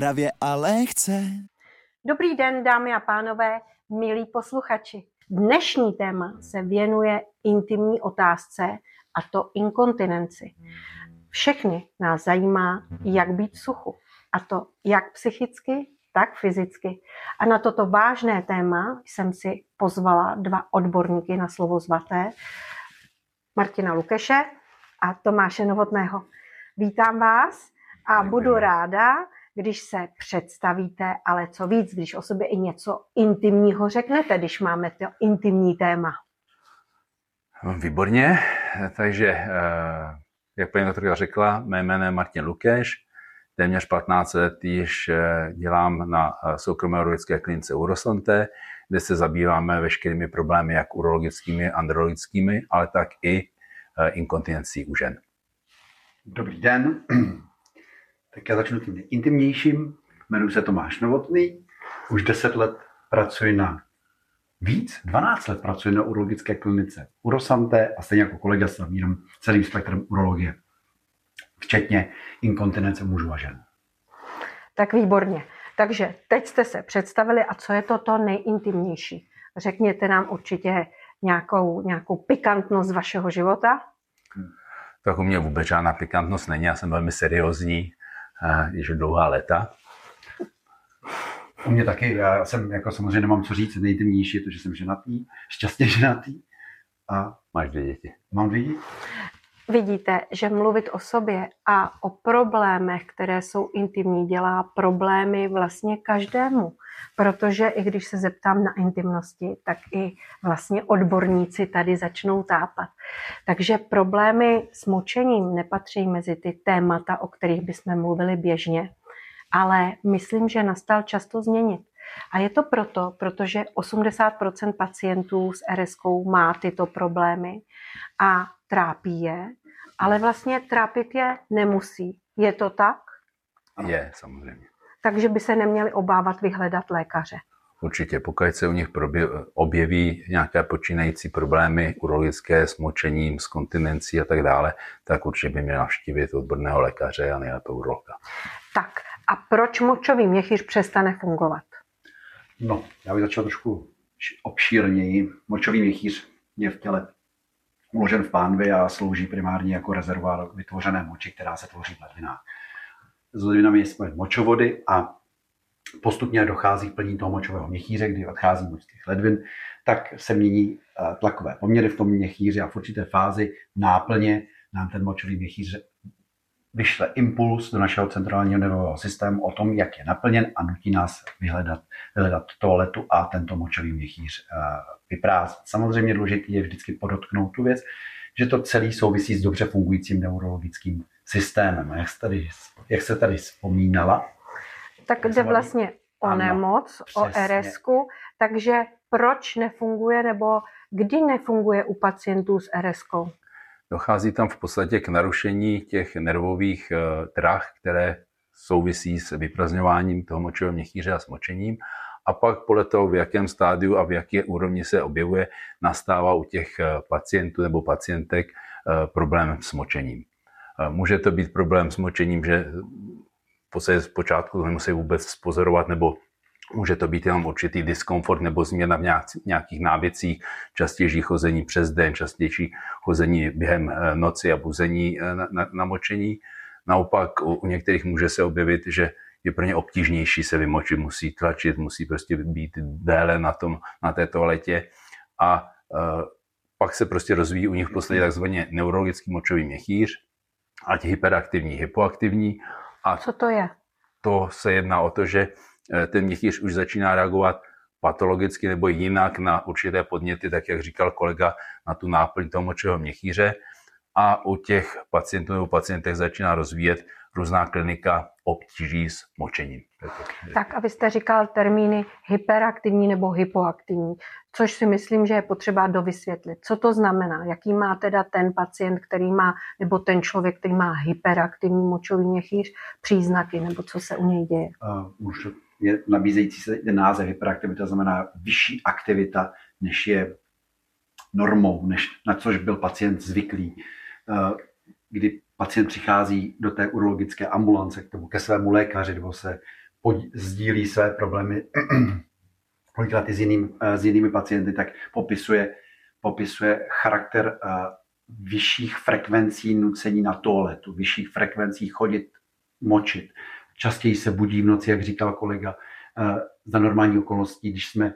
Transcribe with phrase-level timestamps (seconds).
[0.00, 1.22] hravě a lehce.
[2.04, 3.60] Dobrý den, dámy a pánové,
[3.98, 5.06] milí posluchači.
[5.30, 8.62] Dnešní téma se věnuje intimní otázce,
[9.18, 10.54] a to inkontinenci.
[11.30, 13.96] Všechny nás zajímá, jak být v suchu.
[14.32, 17.00] A to jak psychicky, tak fyzicky.
[17.40, 22.30] A na toto vážné téma jsem si pozvala dva odborníky na slovo zvaté,
[23.56, 24.44] Martina Lukeše
[25.02, 26.22] a Tomáše Novotného.
[26.76, 27.68] Vítám vás
[28.08, 29.14] a budu ráda,
[29.60, 34.90] když se představíte, ale co víc, když o sobě i něco intimního řeknete, když máme
[34.90, 36.12] to intimní téma.
[37.82, 38.38] Výborně,
[38.96, 39.48] takže eh,
[40.56, 42.92] jak paní doktorka řekla, mé jméno je Martin Lukeš,
[43.56, 48.48] téměř 15 let již eh, dělám na eh, soukromé urologické klinice Urosante,
[48.88, 53.48] kde se zabýváme veškerými problémy, jak urologickými, andrologickými, ale tak i
[54.12, 55.16] inkontinencí u žen.
[56.26, 57.00] Dobrý den,
[58.40, 59.96] tak já začnu tím intimnějším.
[60.30, 61.66] Jmenuji se Tomáš Novotný,
[62.10, 62.76] už 10 let
[63.10, 63.82] pracuji na
[64.60, 69.64] víc, 12 let pracuji na urologické klinice Urosante a stejně jako kolega s zabírám celým
[69.64, 70.54] spektrem urologie,
[71.60, 73.62] včetně inkontinence mužů a žen.
[74.74, 75.44] Tak výborně.
[75.76, 79.28] Takže teď jste se představili a co je to to nejintimnější?
[79.56, 80.86] Řekněte nám určitě
[81.22, 83.80] nějakou, nějakou pikantnost vašeho života.
[85.04, 87.92] Tak u mě vůbec žádná pikantnost není, já jsem velmi seriózní,
[88.72, 89.74] již dlouhá léta.
[91.66, 94.74] U mě taky, já jsem jako samozřejmě nemám co říct, nejtemnější je to, že jsem
[94.74, 96.40] ženatý, šťastně ženatý.
[97.10, 98.12] A máš dvě děti.
[98.32, 98.78] Mám dvě děti.
[99.70, 106.72] Vidíte, že mluvit o sobě a o problémech, které jsou intimní, dělá problémy vlastně každému.
[107.16, 112.88] Protože i když se zeptám na intimnosti, tak i vlastně odborníci tady začnou tápat.
[113.46, 118.90] Takže problémy s močením nepatří mezi ty témata, o kterých bychom mluvili běžně,
[119.52, 121.80] ale myslím, že nastal čas to změnit.
[122.32, 127.60] A je to proto, protože 80% pacientů s RS má tyto problémy
[128.20, 129.48] a trápí je,
[130.00, 132.18] ale vlastně trápit je nemusí.
[132.36, 132.96] Je to tak?
[133.86, 134.66] Je, samozřejmě.
[135.02, 137.36] Takže by se neměli obávat vyhledat lékaře.
[137.82, 138.88] Určitě, pokud se u nich
[139.54, 144.74] objeví nějaké počínající problémy urologické s močením, s kontinencí a tak dále,
[145.04, 148.14] tak určitě by měl navštívit odborného lékaře a nejlépe urologa.
[148.74, 148.90] Tak
[149.28, 151.64] a proč močový měchýř přestane fungovat?
[152.60, 153.90] No, já bych začal trošku
[154.42, 155.30] obšírněji.
[155.48, 157.08] Močový měchýř je v těle
[157.92, 162.42] uložen v pánvi a slouží primárně jako rezervoár vytvořené moči, která se tvoří v ledvinách.
[163.32, 165.16] S ledvinami jsme močovody a
[166.02, 169.38] postupně dochází k plní toho močového měchýře, kdy odchází moč z těch ledvin,
[169.86, 174.42] tak se mění eh, tlakové poměry v tom měchýři a v určité fázi náplně
[174.74, 175.76] nám ten močový měchýř
[176.74, 181.24] vyšle impuls do našeho centrálního nervového systému o tom, jak je naplněn a nutí nás
[181.40, 181.80] vyhledat,
[182.16, 184.56] vyhledat toaletu a tento močový měchýř eh,
[185.10, 185.62] vyprázdnit.
[185.64, 187.80] Samozřejmě důležité je vždycky podotknout tu věc,
[188.38, 191.92] že to celý souvisí s dobře fungujícím neurologickým systémem.
[191.92, 192.48] Jak se tady,
[192.88, 194.28] jak se tady vzpomínala,
[195.06, 197.78] tak jde vlastně o nemoc, o rs
[198.38, 200.60] takže proč nefunguje nebo
[200.90, 203.32] kdy nefunguje u pacientů s rs -kou?
[203.92, 208.16] Dochází tam v podstatě k narušení těch nervových eh, trah, které
[208.54, 211.76] souvisí s vyprazňováním toho močového měchýře a smočením.
[212.26, 215.48] A pak podle toho, v jakém stádiu a v jaké úrovni se objevuje,
[215.82, 220.24] nastává u těch eh, pacientů nebo pacientek eh, problém s močením.
[220.88, 222.72] Může to být problém s močením, že
[223.66, 226.14] v podstatě zpočátku nemusí vůbec spozorovat nebo
[226.74, 229.02] Může to být jenom určitý diskomfort nebo změna v
[229.46, 230.44] nějakých návěcích,
[230.74, 232.72] častější chození přes den, častější
[233.02, 236.38] chození během eh, noci a buzení eh, na, na, na močení.
[236.86, 239.10] Naopak u, u některých může se objevit, že
[239.44, 244.12] je pro ně obtížnější se vymočit, musí tlačit, musí prostě být déle na, tom, na
[244.12, 244.88] té toaletě
[245.40, 246.22] a uh,
[246.78, 250.10] pak se prostě rozvíjí u nich v podstatě takzvaně neurologický močový měchýř,
[250.86, 252.58] ať hyperaktivní, hypoaktivní.
[253.04, 253.68] A Co to je?
[254.20, 255.48] To se jedná o to, že
[256.06, 257.62] ten měchýř už začíná reagovat
[258.00, 261.54] patologicky nebo jinak na určité podněty, tak jak říkal kolega,
[261.88, 263.54] na tu náplň toho močového měchýře.
[264.14, 267.04] A u těch pacientů nebo pacientech začíná rozvíjet
[267.36, 269.80] různá klinika obtíží s močením.
[270.54, 274.14] Tak a vy jste říkal termíny hyperaktivní nebo hypoaktivní,
[274.52, 276.58] což si myslím, že je potřeba dovysvětlit.
[276.62, 277.44] Co to znamená?
[277.44, 282.72] Jaký má teda ten pacient, který má, nebo ten člověk, který má hyperaktivní močový měchýř,
[283.00, 284.68] příznaky, nebo co se u něj děje?
[285.18, 285.46] Uh, už
[285.80, 290.36] je nabízející se ten název hyperaktivita, znamená vyšší aktivita, než je
[291.34, 293.76] normou, než na což byl pacient zvyklý.
[294.30, 294.54] Eh,
[295.10, 299.60] kdy pacient přichází do té urologické ambulance k tomu, ke svému lékaři, nebo se
[300.34, 301.64] sdílí své problémy
[302.94, 305.74] kolikrát i s, jiným, eh, s jinými pacienty, tak popisuje,
[306.20, 307.70] popisuje charakter uh,
[308.38, 312.28] vyšších frekvencí nucení na toaletu, vyšších frekvencí chodit,
[312.80, 313.30] močit.
[313.82, 315.74] Častěji se budí v noci, jak říkal kolega,
[316.18, 318.14] uh, za normální okolností, když jsme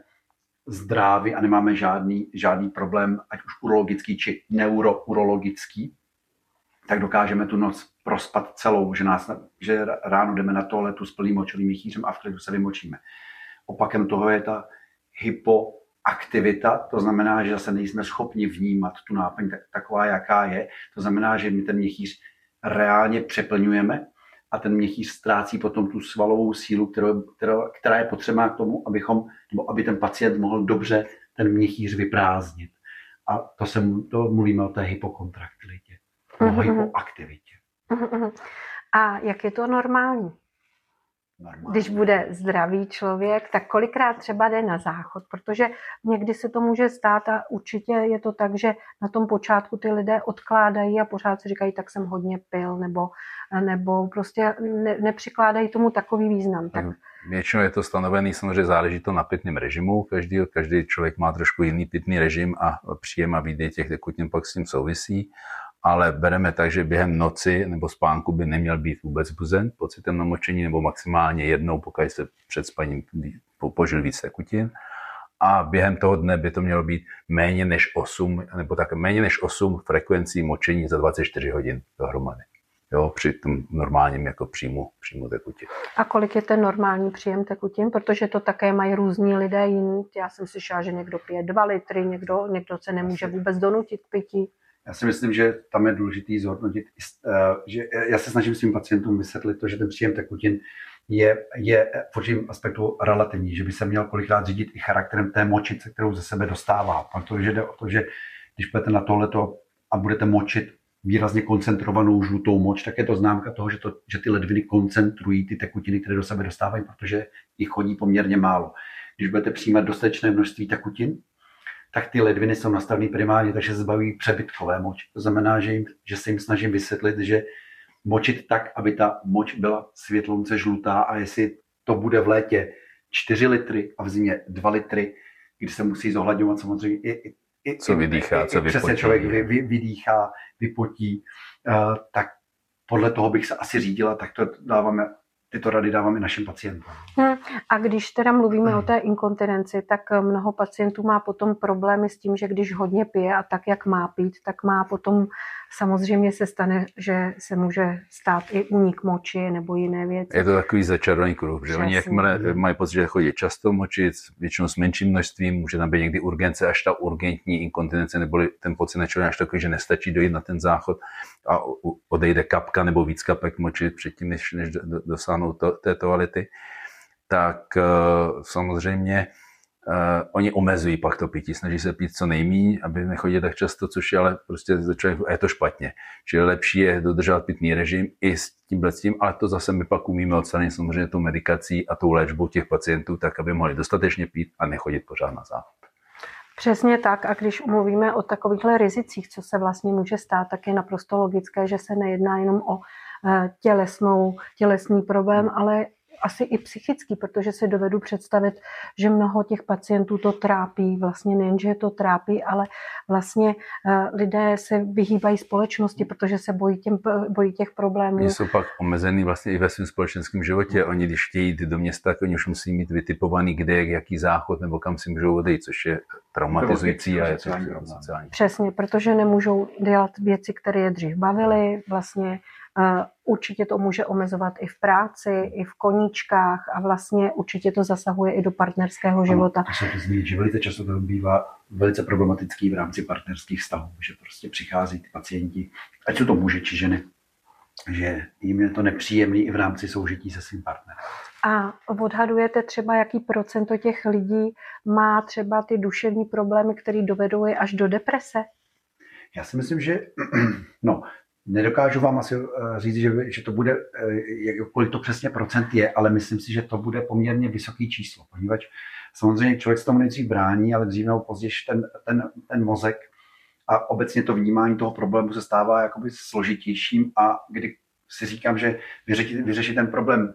[0.66, 5.96] zdraví a nemáme žádný, žádný problém, ať už urologický či neurourologický,
[6.88, 9.30] tak dokážeme tu noc prospat celou, že, nás,
[9.60, 12.98] že ráno jdeme na toaletu s plným močovým míchýřem a v klidu se vymočíme.
[13.66, 14.68] Opakem toho je ta
[15.18, 20.68] hypoaktivita, to znamená, že zase nejsme schopni vnímat tu náplň taková, jaká je.
[20.94, 22.20] To znamená, že my ten měchýř
[22.64, 24.06] reálně přeplňujeme
[24.54, 28.88] a ten měchýř ztrácí potom tu svalovou sílu, kterou, která, která je potřeba k tomu,
[28.88, 31.06] abychom, nebo aby ten pacient mohl dobře
[31.36, 32.70] ten měchýř vyprázdnit.
[33.28, 35.98] A to, se, to mluvíme o té hypokontraktilitě,
[36.40, 36.60] o mm-hmm.
[36.60, 37.54] hypoaktivitě.
[37.90, 38.32] Mm-hmm.
[38.92, 40.30] A jak je to normální?
[41.38, 41.70] Normálně.
[41.70, 45.66] Když bude zdravý člověk, tak kolikrát třeba jde na záchod, protože
[46.04, 49.92] někdy se to může stát a určitě je to tak, že na tom počátku ty
[49.92, 53.10] lidé odkládají a pořád si říkají, tak jsem hodně pil, nebo,
[53.60, 56.70] nebo prostě ne, nepřikládají tomu takový význam.
[56.70, 56.84] Tak...
[57.28, 61.62] Většinou je to stanovený, samozřejmě záleží to na pitném režimu, každý, každý člověk má trošku
[61.62, 65.30] jiný pitný režim a příjem a výdej těch tekutin pak s tím souvisí
[65.84, 70.62] ale bereme tak, že během noci nebo spánku by neměl být vůbec buzen pocitem namočení
[70.62, 73.02] nebo maximálně jednou, pokud se před spaním
[73.74, 74.70] požil víc tekutin.
[75.40, 79.42] A během toho dne by to mělo být méně než 8, nebo tak méně než
[79.42, 82.40] 8 frekvencí močení za 24 hodin dohromady.
[82.92, 85.68] Jo, při tom normálním jako příjmu, příjmu tekutin.
[85.96, 87.90] A kolik je ten normální příjem tekutin?
[87.90, 90.02] Protože to také mají různí lidé jiní.
[90.16, 94.10] Já jsem slyšela, že někdo pije 2 litry, někdo, někdo se nemůže vůbec donutit k
[94.10, 94.50] pití.
[94.86, 96.84] Já si myslím, že tam je důležité zhodnotit,
[97.26, 100.58] eh, že já se snažím svým pacientům vysvětlit to, že ten příjem tekutin
[101.08, 105.44] je, je v určitém aspektu relativní, že by se měl kolikrát řídit i charakterem té
[105.44, 107.10] močice, kterou ze sebe dostává.
[107.12, 108.02] Protože jde o to, že
[108.56, 109.58] když budete na tohleto
[109.92, 114.18] a budete močit výrazně koncentrovanou žlutou moč, tak je to známka toho, že, to, že
[114.18, 117.26] ty ledviny koncentrují ty tekutiny, které do sebe dostávají, protože
[117.58, 118.72] jich chodí poměrně málo.
[119.16, 121.18] Když budete přijímat dostatečné množství tekutin,
[121.94, 125.04] tak ty ledviny jsou nastaveny primárně, takže se zbaví přebytkové moč.
[125.12, 127.42] To znamená, že, jim, že se jim snažím vysvětlit, že
[128.04, 132.72] močit tak, aby ta moč byla světlonce žlutá a jestli to bude v létě
[133.10, 135.14] 4 litry a v zimě 2 litry,
[135.58, 138.78] kdy se musí zohledňovat samozřejmě i, i, i co vydýchá, i, co vypotí.
[138.78, 141.24] Přesně člověk vy, vy, vydýchá, vypotí,
[141.68, 142.26] uh, tak
[142.86, 145.06] podle toho bych se asi řídila, tak to dáváme
[145.54, 146.92] tyto rady dávám i našim pacientům.
[147.16, 147.36] Hmm.
[147.68, 148.78] A když teda mluvíme hmm.
[148.78, 153.34] o té inkontinenci, tak mnoho pacientů má potom problémy s tím, že když hodně pije
[153.34, 155.26] a tak, jak má pít, tak má potom
[155.76, 160.36] samozřejmě se stane, že se může stát i únik moči nebo jiné věci.
[160.36, 164.68] Je to takový začarovaný kruh, že oni jakmile mají pocit, že chodí často močit, většinou
[164.68, 168.98] s menším množstvím, může tam být někdy urgence, až ta urgentní inkontinence, nebo ten pocit
[168.98, 170.98] na až takový, že nestačí dojít na ten záchod
[171.48, 171.58] a
[172.08, 174.68] odejde kapka nebo víc kapek močit předtím, než, než
[175.06, 176.48] dosáhnou to, té toalety,
[177.28, 179.26] tak uh, samozřejmě
[179.86, 179.94] Uh,
[180.32, 184.12] oni omezují pak to pití, snaží se pít co nejméně, aby nechodili tak často, což
[184.12, 185.92] je ale prostě za člověk, je to špatně.
[186.24, 190.08] Čili lepší je dodržovat pitný režim i s tím tím, ale to zase my pak
[190.08, 194.48] umíme odstranit samozřejmě tou medikací a tou léčbou těch pacientů, tak aby mohli dostatečně pít
[194.58, 195.74] a nechodit pořád na záchod.
[196.56, 197.26] Přesně tak.
[197.26, 201.66] A když mluvíme o takovýchhle rizicích, co se vlastně může stát, tak je naprosto logické,
[201.66, 202.80] že se nejedná jenom o
[203.26, 205.86] eh, tělesnou, tělesný problém, ale
[206.22, 208.54] asi i psychický, protože si dovedu představit,
[208.98, 210.96] že mnoho těch pacientů to trápí.
[210.96, 212.66] Vlastně nejen, že to trápí, ale
[213.08, 213.54] vlastně
[213.88, 218.16] eh, lidé se vyhýbají společnosti, protože se bojí, těm, bojí těch problémů.
[218.16, 220.84] Oni jsou pak omezený vlastně i ve svém společenském životě.
[220.84, 224.60] Oni, když chtějí jít do města, tak oni už musí mít vytipovaný, kde, jaký záchod
[224.60, 226.00] nebo kam si můžou odejít, což je
[226.32, 227.50] traumatizující a je to
[227.84, 228.30] sociální.
[228.30, 232.40] Přesně, protože nemůžou dělat věci, které je dřív bavily, vlastně
[233.24, 238.32] Určitě to může omezovat i v práci, i v koníčkách a vlastně určitě to zasahuje
[238.34, 239.60] i do partnerského života.
[239.60, 243.92] Ano, to se zmínit, že velice často to bývá velice problematický v rámci partnerských vztahů,
[244.00, 245.70] že prostě přichází ty pacienti,
[246.08, 247.02] ať jsou to muži či ženy,
[247.90, 250.98] že jim je to nepříjemný i v rámci soužití se svým partnerem.
[251.46, 254.54] A odhadujete třeba, jaký procento těch lidí
[254.84, 258.44] má třeba ty duševní problémy, které dovedou je až do deprese?
[259.36, 260.06] Já si myslím, že
[260.82, 261.02] no,
[261.46, 265.92] Nedokážu vám asi eh, říct, že, že to bude, eh, kolik to přesně procent je,
[265.92, 268.64] ale myslím si, že to bude poměrně vysoký číslo, poněvadž
[269.14, 272.96] samozřejmě člověk se tomu nejdřív brání, ale dřív nebo později ten, ten, ten mozek
[273.68, 277.76] a obecně to vnímání toho problému se stává jakoby složitějším a kdy
[278.10, 280.34] si říkám, že vyřešit, vyřešit ten problém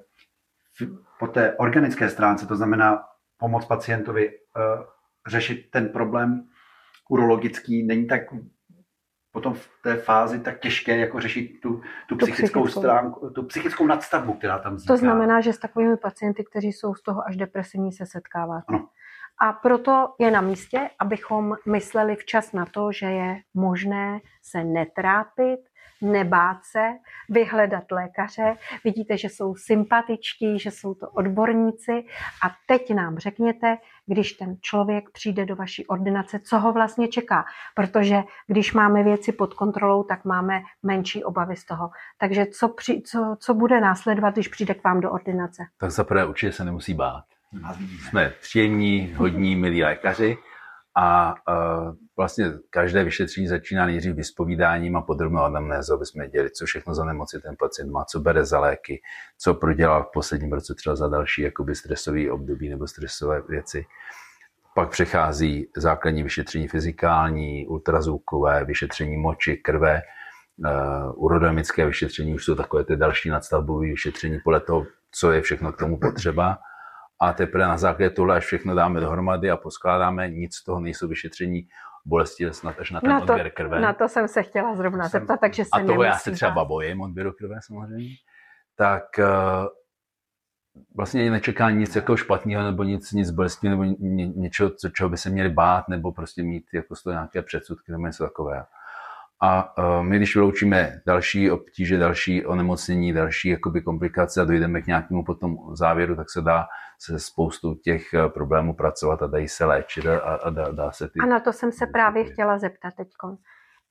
[1.19, 3.03] po té organické stránce, to znamená
[3.37, 4.83] pomoc pacientovi uh,
[5.27, 6.47] řešit ten problém
[7.09, 8.21] urologický, není tak
[9.39, 13.43] potom v té fázi tak těžké, jako řešit tu, tu, tu psychickou, psychickou stránku, tu
[13.43, 14.93] psychickou nadstavbu, která tam vzniká.
[14.93, 18.65] To znamená, že s takovými pacienty, kteří jsou z toho až depresivní, se setkáváte.
[18.67, 18.88] Ano.
[19.41, 25.60] A proto je na místě, abychom mysleli včas na to, že je možné se netrápit,
[26.01, 26.87] nebát se,
[27.29, 28.55] vyhledat lékaře.
[28.83, 31.91] Vidíte, že jsou sympatičtí, že jsou to odborníci.
[32.45, 37.45] A teď nám řekněte, když ten člověk přijde do vaší ordinace, co ho vlastně čeká.
[37.75, 41.89] Protože když máme věci pod kontrolou, tak máme menší obavy z toho.
[42.17, 45.63] Takže co, při, co, co bude následovat, když přijde k vám do ordinace?
[45.77, 47.23] Tak zaprvé určitě se nemusí bát.
[48.09, 50.37] Jsme příjemní, hodní, milí lékaři
[51.01, 56.65] a uh, vlastně každé vyšetření začíná nejdřív vyspovídáním a podrobnou anamnézou, aby jsme věděli, co
[56.65, 59.01] všechno za nemoci ten pacient má, co bere za léky,
[59.37, 63.85] co prodělal v posledním roce třeba za další jakoby stresový období nebo stresové věci.
[64.75, 70.01] Pak přechází základní vyšetření fyzikální, ultrazvukové, vyšetření moči, krve,
[70.57, 75.71] uh, urodemické vyšetření, už jsou takové ty další nadstavbové vyšetření podle toho, co je všechno
[75.71, 76.57] k tomu potřeba
[77.19, 81.07] a teprve na základě tohle, až všechno dáme dohromady a poskládáme, nic z toho nejsou
[81.07, 81.67] vyšetření
[82.05, 83.79] bolesti snad až na ten na to, odběr krve.
[83.79, 86.65] Na to jsem se chtěla zrovna jsem, zeptat, takže se A toho já se třeba
[86.65, 88.15] bojím odběru krve samozřejmě.
[88.75, 89.25] Tak uh,
[90.95, 95.17] vlastně nečeká nic jako špatného nebo nic, nic bolestního nebo ně, něčeho, co, čeho by
[95.17, 98.65] se měli bát nebo prostě mít jako z toho nějaké předsudky nebo něco takového.
[99.41, 104.88] A uh, my, když vyloučíme další obtíže, další onemocnění, další jakoby komplikace a dojdeme k
[104.88, 106.65] nějakému potom závěru, tak se dá
[107.00, 111.10] se spoustu těch eh, problémů pracovat a dají se léčit a, a dá, dá se
[111.10, 111.19] ty...
[111.24, 113.08] A na to jsem se právě chtěla zeptat teď.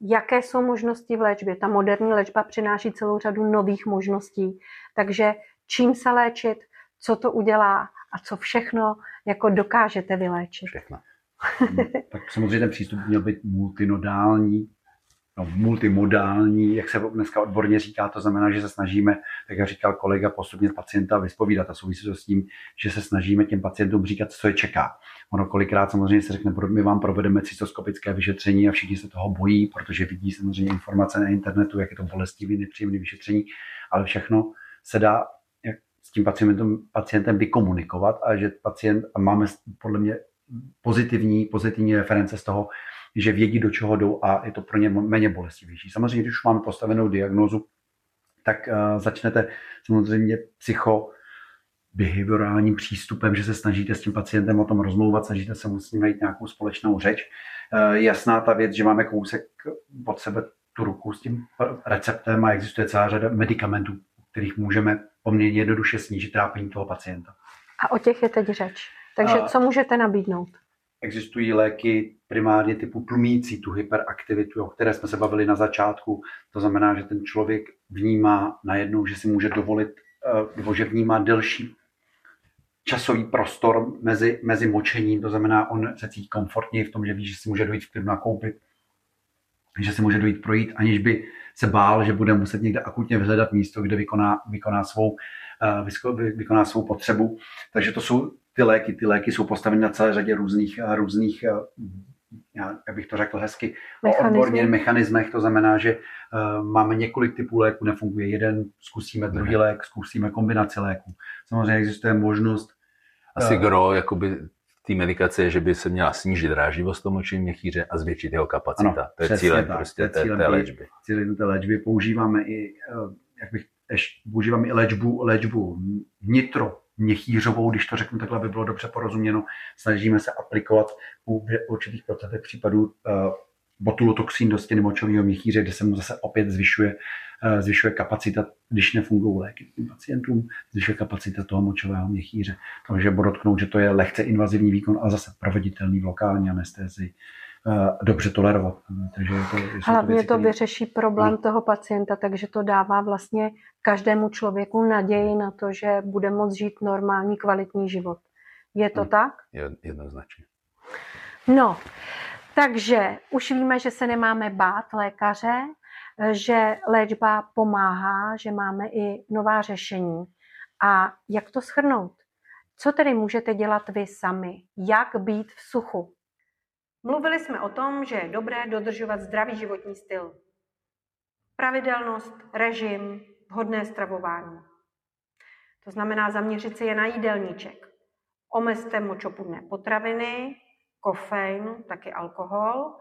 [0.00, 1.56] Jaké jsou možnosti v léčbě?
[1.56, 4.58] Ta moderní léčba přináší celou řadu nových možností.
[4.94, 5.34] Takže
[5.66, 6.58] čím se léčit,
[7.00, 10.68] co to udělá a co všechno jako dokážete vyléčit?
[10.68, 10.98] Všechno.
[12.12, 14.68] tak samozřejmě ten přístup měl být multinodální,
[15.38, 19.18] no, multimodální, jak se dneska odborně říká, to znamená, že se snažíme,
[19.48, 22.46] tak jak říkal kolega, postupně pacienta vyspovídat a souvisí to s tím,
[22.82, 24.90] že se snažíme těm pacientům říkat, co je čeká.
[25.32, 29.66] Ono kolikrát samozřejmě se řekne, my vám provedeme cystoskopické vyšetření a všichni se toho bojí,
[29.66, 33.44] protože vidí samozřejmě informace na internetu, jak je to bolestivý, nepříjemný vyšetření,
[33.90, 34.52] ale všechno
[34.84, 35.24] se dá
[35.64, 39.46] jak s tím pacientem, pacientem vykomunikovat a že pacient, a máme
[39.82, 40.16] podle mě
[40.82, 42.68] pozitivní, pozitivní reference z toho,
[43.16, 45.90] že vědí, do čeho jdou a je to pro ně méně bolestivější.
[45.90, 47.66] Samozřejmě, když už máme postavenou diagnózu,
[48.42, 49.48] tak uh, začnete
[49.86, 51.10] samozřejmě psycho
[51.92, 55.92] behaviorálním přístupem, že se snažíte s tím pacientem o tom rozmlouvat, snažíte se mu s
[55.92, 57.22] ním najít nějakou společnou řeč.
[57.72, 59.42] Uh, jasná ta věc, že máme kousek
[60.06, 61.44] od sebe tu ruku s tím
[61.86, 63.92] receptem a existuje celá řada medicamentů,
[64.30, 67.34] kterých můžeme poměrně jednoduše snížit trápení toho pacienta.
[67.84, 68.88] A o těch je teď řeč.
[69.16, 70.48] Takže co můžete nabídnout?
[71.00, 76.22] Existují léky primárně typu tlumící tu hyperaktivitu, o které jsme se bavili na začátku.
[76.52, 81.18] To znamená, že ten člověk vnímá najednou, že si může dovolit, eh, nebo že vnímá
[81.18, 81.76] delší
[82.88, 87.26] časový prostor mezi, mezi močením, to znamená, on se cítí komfortně v tom, že ví,
[87.26, 88.56] že si může dojít v klidu nakoupit,
[89.80, 93.52] že si může dojít projít, aniž by se bál, že bude muset někde akutně vyhledat
[93.52, 97.38] místo, kde vykoná, vykoná, svou, uh, vykoná svou potřebu.
[97.72, 98.92] Takže to jsou ty léky.
[98.92, 101.50] Ty léky jsou postaveny na celé řadě různých, eh, různých eh,
[102.54, 104.38] já, jak bych to řekl hezky, Mechanizmy.
[104.38, 105.30] odborně mechanismech.
[105.30, 110.80] To znamená, že uh, máme několik typů léků, nefunguje jeden, zkusíme druhý lék, zkusíme kombinaci
[110.80, 111.14] léků.
[111.48, 112.70] Samozřejmě existuje možnost.
[113.36, 114.38] Asi uh, gro, jakoby
[114.86, 118.46] té medikace je, že by se měla snížit dráživost toho močení měchýře a zvětšit jeho
[118.46, 118.90] kapacita.
[118.90, 120.86] Ano, to je cílem tak, prostě té, té léčby.
[121.04, 122.74] Cílem té léčby používáme i,
[123.40, 123.64] jak bych,
[124.32, 125.78] používáme i léčbu, léčbu
[126.22, 129.44] nitro měchýřovou, když to řeknu takhle, aby bylo dobře porozuměno.
[129.76, 130.86] Snažíme se aplikovat
[131.26, 132.92] u určitých procentech případů uh,
[133.80, 136.96] botulotoxín do stěny močového měchýře, kde se mu zase opět zvyšuje,
[137.44, 142.56] uh, zvyšuje kapacita, když nefungují léky tím pacientům, zvyšuje kapacita toho močového měchýře.
[142.88, 147.14] Takže podotknout, že to je lehce invazivní výkon, ale zase proveditelný v lokální anestézii
[148.02, 148.74] dobře tolerovat.
[149.14, 151.38] Takže to, Hlavně to, věci, to vyřeší problém no.
[151.38, 153.50] toho pacienta, takže to dává vlastně
[153.82, 158.18] každému člověku naději na to, že bude moct žít normální, kvalitní život.
[158.74, 159.10] Je to hmm.
[159.10, 159.32] tak?
[159.82, 160.44] Jednoznačně.
[161.48, 161.76] No,
[162.54, 165.60] takže už víme, že se nemáme bát lékaře,
[166.30, 170.24] že léčba pomáhá, že máme i nová řešení.
[170.82, 172.12] A jak to schrnout?
[172.76, 174.62] Co tedy můžete dělat vy sami?
[174.76, 176.14] Jak být v suchu?
[177.08, 180.34] Mluvili jsme o tom, že je dobré dodržovat zdravý životní styl.
[181.56, 184.58] Pravidelnost, režim, vhodné stravování.
[185.84, 187.88] To znamená zaměřit se je na jídelníček.
[188.54, 190.56] Omezte močopudné potraviny,
[191.00, 192.96] kofein, taky alkohol.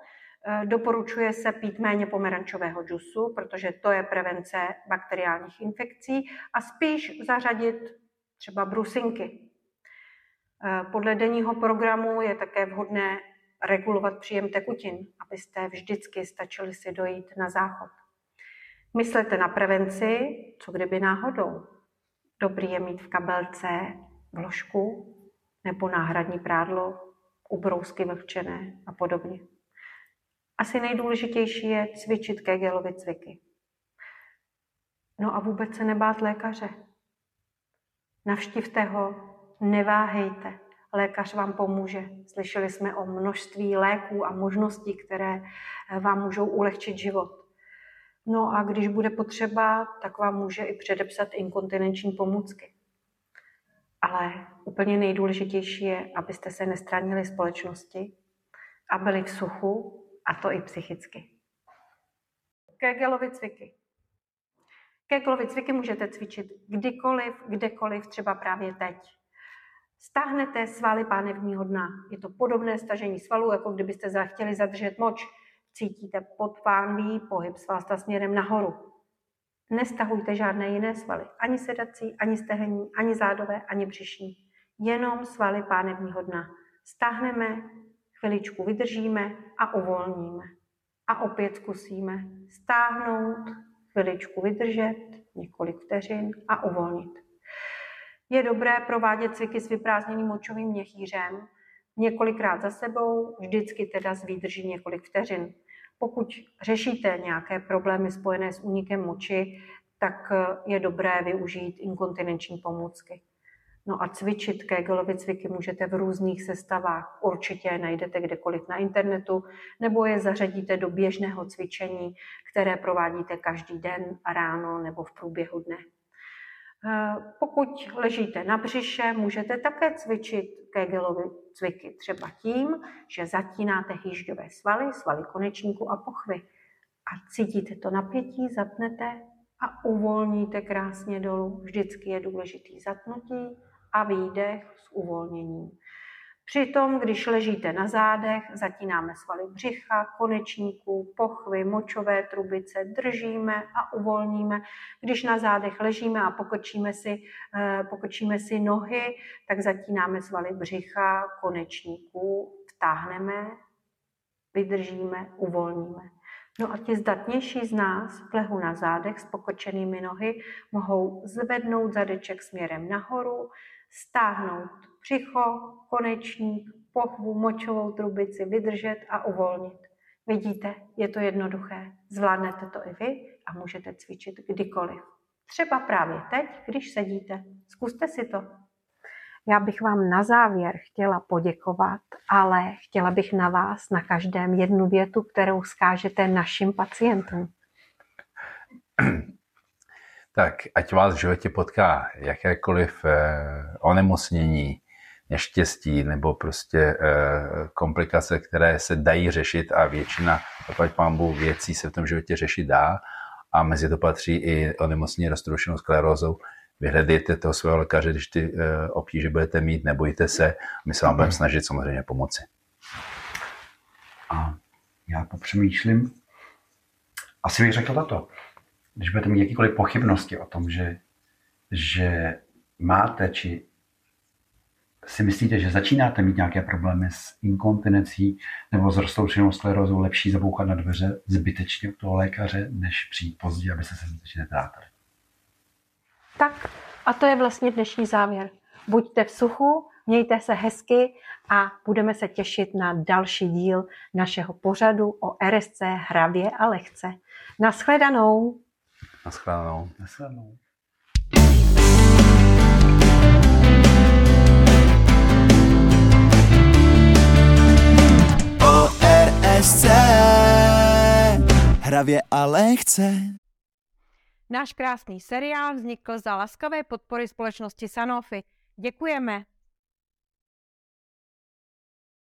[0.47, 4.57] E, doporučuje se pít méně pomerančového džusu, protože to je prevence
[4.89, 7.79] bakteriálních infekcí a spíš zařadit
[8.37, 9.23] třeba brusinky.
[9.23, 13.19] E, podle denního programu je také vhodné
[13.65, 17.89] regulovat příjem tekutin, abyste vždycky stačili si dojít na záchod.
[18.97, 20.19] Myslete na prevenci,
[20.59, 21.67] co kdyby náhodou.
[22.41, 23.67] Dobrý je mít v kabelce
[24.33, 25.13] vložku
[25.63, 27.13] nebo náhradní prádlo,
[27.49, 29.39] ubrousky vlhčené a podobně.
[30.57, 33.41] Asi nejdůležitější je cvičit Kegelovy cviky.
[35.19, 36.69] No a vůbec se nebát lékaře.
[38.25, 39.15] Navštivte ho,
[39.59, 40.59] neváhejte.
[40.98, 42.10] Lékař vám pomůže.
[42.27, 45.42] Slyšeli jsme o množství léků a možností, které
[46.00, 47.46] vám můžou ulehčit život.
[48.25, 52.74] No a když bude potřeba, tak vám může i předepsat inkontinenční pomůcky.
[54.01, 58.18] Ale úplně nejdůležitější je, abyste se nestranili společnosti
[58.89, 61.30] a byli v suchu, a to i psychicky.
[62.77, 63.74] Kegelovy cviky.
[65.08, 69.16] Kegelovy cviky můžete cvičit kdykoliv, kdekoliv, třeba právě teď.
[70.00, 71.88] Stáhnete svaly pánevního dna.
[72.12, 75.27] Je to podobné stažení svalů, jako kdybyste chtěli zadržet moč.
[75.74, 78.74] Cítíte pod pánví pohyb svalsta směrem nahoru.
[79.70, 84.36] Nestahujte žádné jiné svaly, ani sedací, ani stehenní, ani zádové, ani břišní.
[84.80, 86.50] Jenom svaly pánevního dna.
[86.86, 87.70] Stáhneme,
[88.20, 90.44] chviličku vydržíme a uvolníme.
[91.08, 92.13] A opět zkusíme
[92.50, 93.56] stáhnout,
[93.92, 94.96] chviličku vydržet,
[95.36, 97.26] několik vteřin a uvolnit.
[98.29, 101.48] Je dobré provádět cviky s vyprázdněným močovým měchýřem
[101.98, 105.53] několikrát za sebou, vždycky teda s výdrží několik vteřin.
[106.00, 106.27] Pokud
[106.62, 109.61] řešíte nějaké problémy spojené s únikem moči,
[110.00, 113.22] tak eh, je dobré využít inkontinenční pomůcky.
[113.85, 117.20] No a cvičit Kegelovy cviky můžete v různých sestavách.
[117.22, 119.44] Určitě je najdete kdekoliv na internetu,
[119.79, 122.13] nebo je zařadíte do běžného cvičení,
[122.51, 125.77] které provádíte každý den ráno nebo v průběhu dne.
[126.85, 132.75] Eh, pokud ležíte na břiše, můžete také cvičit Kegelovy cviky třeba tím,
[133.07, 136.35] že zatínáte hýžďové svaly, svaly konečníku a pochvy.
[137.07, 139.22] A cítíte to napětí, zapnete
[139.61, 141.61] a uvolníte krásně dolů.
[141.63, 143.57] Vždycky je důležitý zatnutí
[143.94, 145.70] a výdech s uvolněním.
[146.50, 154.62] Přitom, když ležíte na zádech, zatínáme svaly břicha, konečníků, pochvy, močové trubice, držíme a uvolníme.
[155.01, 157.18] Když na zádech ležíme a pokočíme si,
[157.55, 159.16] eh, pokočíme si nohy,
[159.48, 163.48] tak zatínáme svaly břicha, konečníků, vtáhneme,
[164.53, 166.17] vydržíme, uvolníme.
[166.59, 170.41] No a ti zdatnější z nás v lehu na zádech s pokočenými nohy
[170.72, 173.50] mohou zvednout zadeček směrem nahoru,
[173.89, 174.70] stáhnout
[175.01, 179.79] břicho, konečník, pochvu, močovou trubici, vydržet a uvolnit.
[180.27, 181.91] Vidíte, je to jednoduché.
[182.09, 185.01] Zvládnete to i vy a můžete cvičit kdykoliv.
[185.50, 187.43] Třeba právě teď, když sedíte.
[187.67, 188.43] Zkuste si to.
[189.50, 194.90] Já bych vám na závěr chtěla poděkovat, ale chtěla bych na vás na každém jednu
[194.90, 197.48] větu, kterou skážete našim pacientům.
[200.36, 204.81] Tak ať vás v životě potká jakékoliv eh, onemocnění,
[205.29, 206.98] neštěstí nebo prostě eh,
[207.74, 212.66] komplikace, které se dají řešit a většina, zaplať pambu, věcí se v tom životě řešit
[212.66, 212.98] dá
[213.53, 216.38] a mezi to patří i onemocnění roztroušenou sklerózou.
[216.79, 221.16] Vyhledejte toho svého lékaře, když ty eh, obtíže budete mít, nebojte se, my se vám
[221.16, 222.44] budeme snažit samozřejmě pomoci.
[224.29, 224.55] A
[225.07, 226.11] já popřemýšlím,
[227.44, 228.27] asi bych řekl toto
[228.98, 231.00] když budete mít jakýkoliv pochybnosti o tom, že,
[231.72, 232.40] že
[232.79, 233.66] máte, či
[235.05, 238.37] si myslíte, že začínáte mít nějaké problémy s inkontinencí
[238.72, 243.74] nebo s roztroušenou sklerózou, lepší zabouchat na dveře zbytečně u toho lékaře, než přijít pozdě,
[243.74, 244.85] aby se se zbytečně netrátili.
[246.37, 246.69] Tak
[247.05, 248.50] a to je vlastně dnešní závěr.
[248.87, 251.13] Buďte v suchu, mějte se hezky
[251.50, 257.13] a budeme se těšit na další díl našeho pořadu o RSC hravě a lehce.
[257.59, 258.59] Naschledanou!
[259.25, 259.89] Naschledanou.
[260.00, 260.57] Naschledanou.
[268.67, 269.85] ORSC
[271.81, 273.13] Hravě a lehce
[274.50, 278.44] Náš krásný seriál vznikl za laskavé podpory společnosti Sanofi.
[278.75, 279.44] Děkujeme.